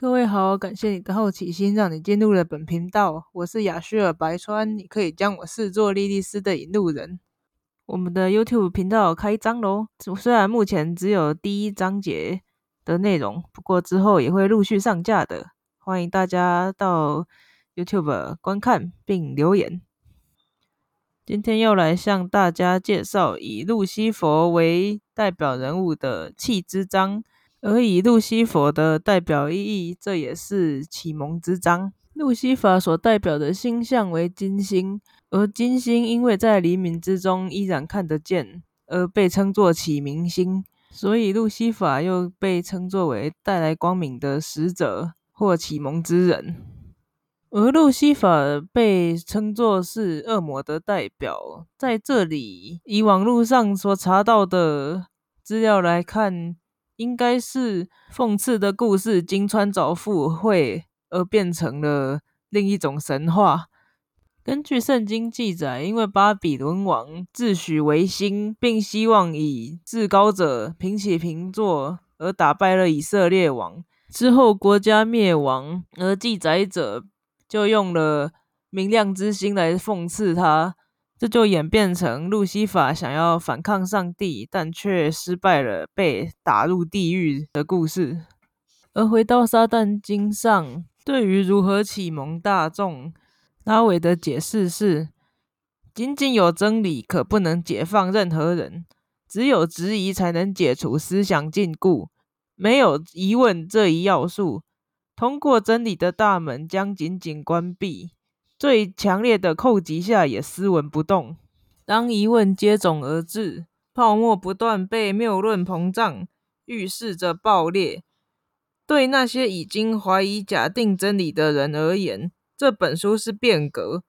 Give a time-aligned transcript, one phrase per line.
[0.00, 3.28] 各位好，感谢你的好奇心，让你进入了本频道。
[3.34, 7.20] 我是雅叙尔白川，你可以将我视作莉莉丝的引路人。
[7.84, 9.88] 我们的 YouTube 频道开张喽！
[10.18, 12.40] 虽然目前只有第一章节
[12.82, 15.50] 的内容，不过之后也会陆续上架的。
[15.76, 17.26] 欢迎大家到
[17.74, 19.82] YouTube 观看并留言。
[21.26, 27.22] 今天要来向大家介绍以路西佛为代表人物的气之章。
[27.62, 31.92] 而以路西佛的代表意义，这也是启蒙之章。
[32.14, 46.56] 路西法所代表的星象为金星，而金星因为在黎明之中依然看得见，而被称作启明星，所以路西法又被称作为带来光明的使者或启蒙之人。
[47.50, 48.42] 而路西法
[48.72, 55.08] 被称作是恶魔的代表，在这里以网络上所查到的
[55.42, 56.56] 资料来看。
[57.00, 62.20] 应该是讽刺的故事，金川早赴会而变成了
[62.50, 63.68] 另一种神话。
[64.44, 73.82] 根据圣经记载，因为巴比伦王自诩为星，并希望以至高者平起平坐，而打败了以色列王。
[74.10, 77.04] 之后国家灭亡，而记载者
[77.48, 78.32] 就用了
[78.68, 80.74] 明亮之星来讽刺他。
[81.20, 88.24] 这就演变成路西法想要反抗上帝，但却失败了，被打入地狱的故事。
[88.94, 93.12] 而回到撒旦经上，对于如何启蒙大众，
[93.64, 95.10] 拉伟的解释是：
[95.92, 98.86] 仅仅有真理，可不能解放任何人；
[99.28, 102.08] 只有质疑，才能解除思想禁锢。
[102.54, 104.62] 没有疑问这一要素，
[105.14, 108.12] 通过真理的大门将紧紧关闭。
[108.60, 111.38] 最强烈的叩击下也斯文不动。
[111.86, 116.28] 当疑问接踵而至，泡沫不断被谬论膨胀，
[116.66, 118.02] 预示着爆裂。
[118.86, 124.02] 对那些已经怀疑假定真理的人而言，这本书是变革，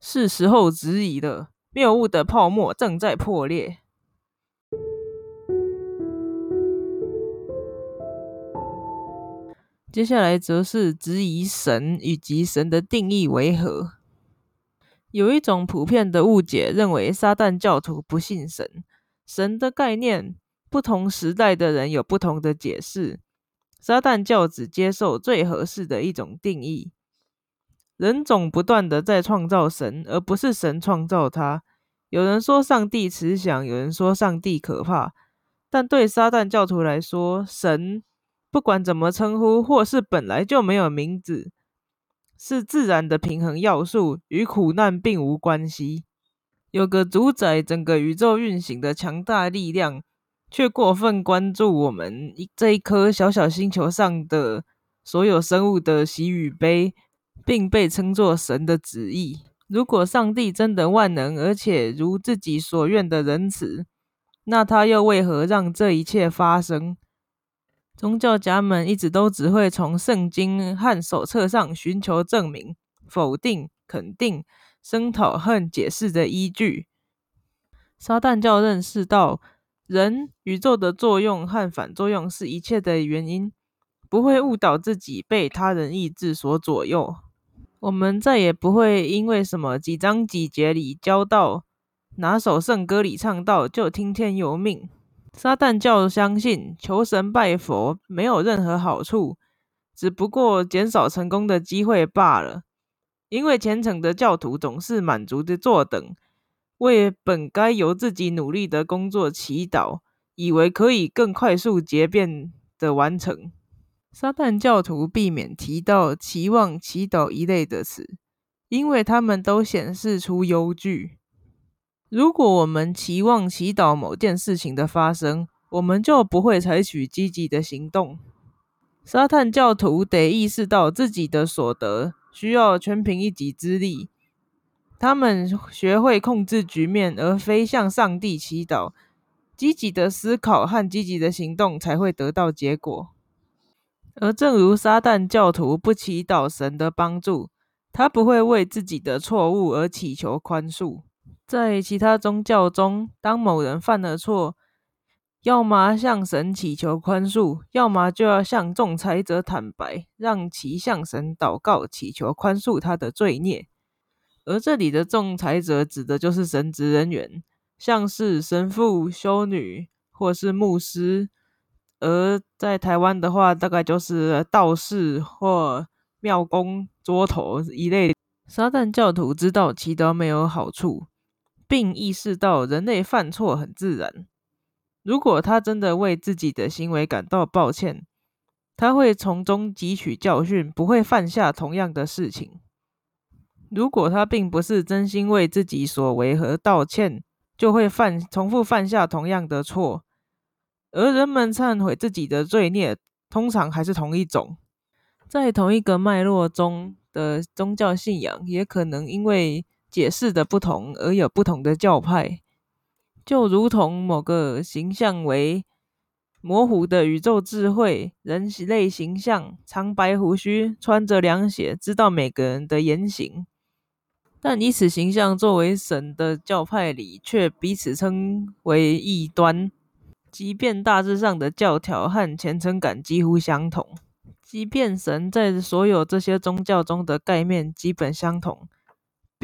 [0.00, 1.50] 是时候质疑了。
[1.70, 3.78] 谬误的泡沫正在破裂。
[9.94, 13.92] 接下来则是质疑神以及神的定义为何。
[15.12, 18.68] 有一种普遍的误解，认为撒旦教徒不信神。
[19.24, 20.34] 神的概念，
[20.68, 23.20] 不同时代的人有不同的解释。
[23.78, 26.90] 撒旦教只接受最合适的一种定义。
[27.96, 31.62] 人总不断的在创造神，而不是神创造他。
[32.08, 35.14] 有人说上帝慈祥，有人说上帝可怕。
[35.70, 38.02] 但对撒旦教徒来说，神。
[38.54, 41.50] 不管怎么称呼，或是本来就没有名字，
[42.38, 46.04] 是自然的平衡要素，与苦难并无关系。
[46.70, 50.00] 有个主宰整个宇宙运行的强大力量，
[50.52, 54.64] 却过分关注我们这一颗小小星球上的
[55.02, 56.94] 所有生物的喜与悲，
[57.44, 59.40] 并被称作神的旨意。
[59.66, 63.84] 如果上帝真的万能，而且如自己所愿的仁慈，
[64.44, 66.96] 那他又为何让这一切发生？
[67.96, 72.74] 宗教家们一直都只会从圣经和手册上寻求证明、
[73.06, 74.44] 否定、肯定、
[74.82, 76.86] 声讨和解释的依据。
[77.96, 79.40] 撒旦教认识到
[79.86, 83.52] 人、宇宙的作用和反作用是一切的原因，
[84.10, 87.14] 不会误导自己被他人意志所左右。
[87.80, 91.64] 我们再也不会因为什么几章几节里教到
[92.16, 94.88] 哪首圣歌里唱到就听天由命。
[95.36, 99.36] 撒旦教相信求神拜佛没有任何好处，
[99.94, 102.62] 只不过减少成功的机会罢了。
[103.28, 106.14] 因为虔诚的教徒总是满足的坐等，
[106.78, 109.98] 为本该由自己努力的工作祈祷，
[110.36, 113.50] 以为可以更快速捷便的完成。
[114.12, 118.08] 撒旦教徒避免提到期望、祈祷一类的词，
[118.68, 121.18] 因为他们都显示出忧惧。
[122.08, 128.18] 如果我们期望祈祷某件事情的发生，我们就不会采取积极的行动。
[129.04, 134.08] 沙旦教徒得意识到自己的所得需要全凭一己之力，
[134.98, 138.92] 他们学会控制局面，而非向上帝祈祷。
[139.56, 143.10] 积极的思考和积极的行动才会得到结果。
[144.16, 147.50] 而正如撒旦教徒不祈祷神的帮助，
[147.92, 151.02] 他不会为自己的错误而祈求宽恕。
[151.46, 154.56] 在其他宗教中，当某人犯了错，
[155.42, 163.66] 要么向神祈求宽恕，要么就要向仲裁者坦白，让其向神祷告，祈求宽恕他的罪孽。
[164.46, 167.42] 而这里的仲裁者指的就是神职人员，
[167.78, 171.28] 像是神父、修女或是牧师。
[172.00, 175.86] 而在台湾的话，大概就是道士或
[176.20, 178.14] 庙公、桌头一类。
[178.46, 181.06] 撒旦教徒知道祈祷没有好处，
[181.74, 184.28] 并意识到人类犯错很自然。
[185.02, 188.06] 如果他真的为自己的行为感到抱歉，
[188.76, 192.60] 他会从中汲取教训，不会犯下同样的事情。
[193.72, 197.24] 如果他并不是真心为自己所为和道歉，
[197.58, 200.04] 就会犯重复犯下同样的错。
[200.92, 202.96] 而人们忏悔自己的罪孽，
[203.28, 204.58] 通常还是同一种，
[205.26, 212.40] 在同一个脉络中的宗教信仰，也可能因为解释的不同而有不同的教派。
[213.24, 215.64] 就如同某个形象为
[216.40, 223.46] 模糊的宇宙智慧人类形象，长白胡须，穿着凉鞋，知道每个人的言行，
[224.40, 229.70] 但以此形象作为神的教派里，却彼此称为异端。
[230.32, 233.86] 即便大致上的教条和虔诚感几乎相同，
[234.42, 238.68] 即便神在所有这些宗教中的概念基本相同，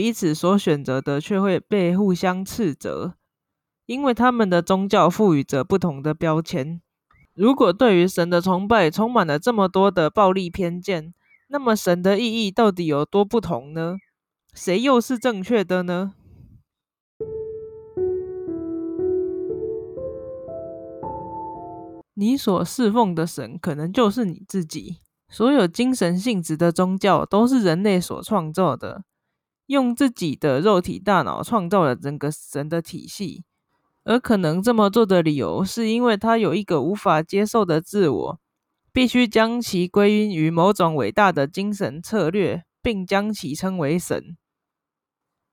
[0.01, 3.17] 彼此所选择的却会被互相斥责，
[3.85, 6.81] 因为他们的宗教赋予着不同的标签。
[7.35, 11.13] 如果对于神的崇拜充满了这么多的暴力偏见，
[11.49, 13.99] 那么神的意义到底有多不同呢？
[14.55, 16.15] 谁又是正确的呢？
[22.15, 25.01] 你所侍奉的神可能就是你自己。
[25.29, 29.05] 所有精神性质的宗教都是人类所创造的，
[29.71, 33.45] 用自己的肉体大脑创造了整个神的体系。
[34.03, 38.41] 而可能这么做的理由，是因为他有一个无法接受的自我，
[38.93, 44.37] 必须将其归因于某种伟大的精神策略，并将其称为神。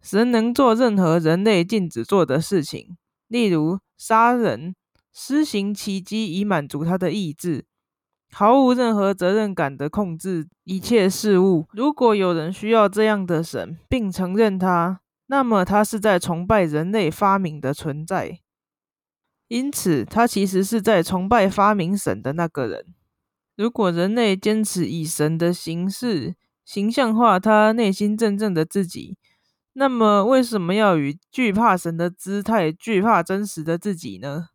[0.02, 2.98] 神能做任何人类禁止做的事情，
[3.28, 4.76] 例如杀人。
[5.20, 7.66] 施行奇迹以满足他的意志，
[8.32, 11.68] 毫无任何责任感的控制一切事物。
[11.72, 18.40] 如果有人需要这样的神，并承认他，那么他是在崇拜人类发明的存在。
[19.48, 22.86] 因此，他其实是在崇拜发明神的那个人。
[23.56, 29.18] 如果人类坚持以神的形式形象化他内心真正的自己，
[29.74, 34.50] 那么为什么要以惧怕神的姿态惧怕真实的自己呢？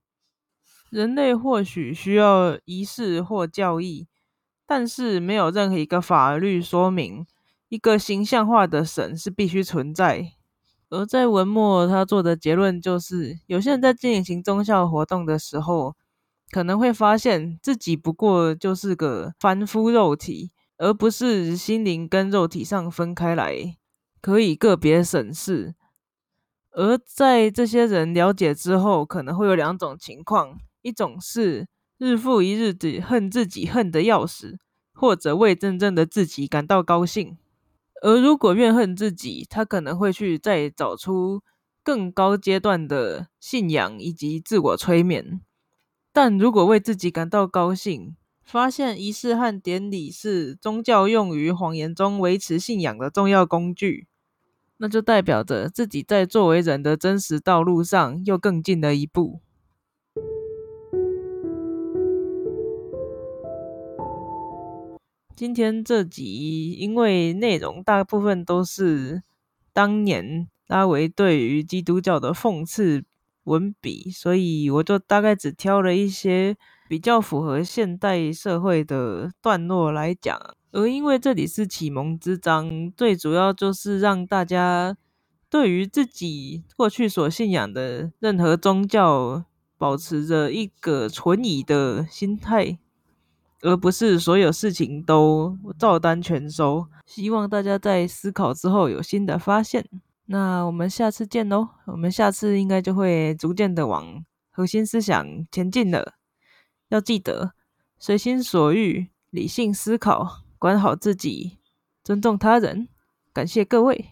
[0.92, 4.08] 人类或许需要仪式或教义，
[4.66, 7.26] 但是没有任何一个法律说明
[7.70, 10.32] 一个形象化的神是必须存在。
[10.90, 15.96] 而在文末他做的结论就是：有些人在进行宗教活动的时候，
[16.50, 23.78] 可能会发现自己不过就是个凡夫肉体，而不是心灵跟肉体上分开来，
[24.20, 25.74] 可以个别审视。
[26.72, 30.58] 而在这些人了解之后，可能会有两种情况。
[30.82, 31.66] 一种是
[31.98, 34.58] 日复一日的恨自己，恨得要死，
[34.92, 37.38] 或者为真正的自己感到高兴。
[38.02, 41.40] 而如果怨恨自己，他可能会去再找出
[41.84, 45.40] 更高阶段的信仰以及自我催眠。
[46.12, 54.08] 但如果为自己感到高兴，发现仪式和典礼是宗教用于谎言中维持信仰的重要工具，
[54.78, 59.40] 那就代表着自己在作为人的真实道路上又更近了一步。
[65.42, 69.22] 今天这集，因为内容大部分都是
[69.72, 73.02] 当年拉维对于基督教的讽刺
[73.42, 76.56] 文笔，所以我就大概只挑了一些
[76.88, 80.40] 比较符合现代社会的段落来讲。
[80.70, 84.96] 而因为这里是启蒙之章，最主要就是让大家
[85.50, 89.42] 对于自己过去所信仰的任何宗教，
[89.76, 92.78] 保持着一个存疑的心态。
[93.62, 96.86] 而不是所有事情都照单全收。
[97.06, 99.88] 希望大家在思考之后有新的发现。
[100.26, 101.68] 那我们下次见喽！
[101.86, 106.14] 我们下次应该就会逐渐的往核心思想前进了。
[106.88, 107.52] 要记得
[107.98, 111.58] 随心所欲、理性思考，管好自己，
[112.04, 112.88] 尊重他人。
[113.32, 114.10] 感谢各位。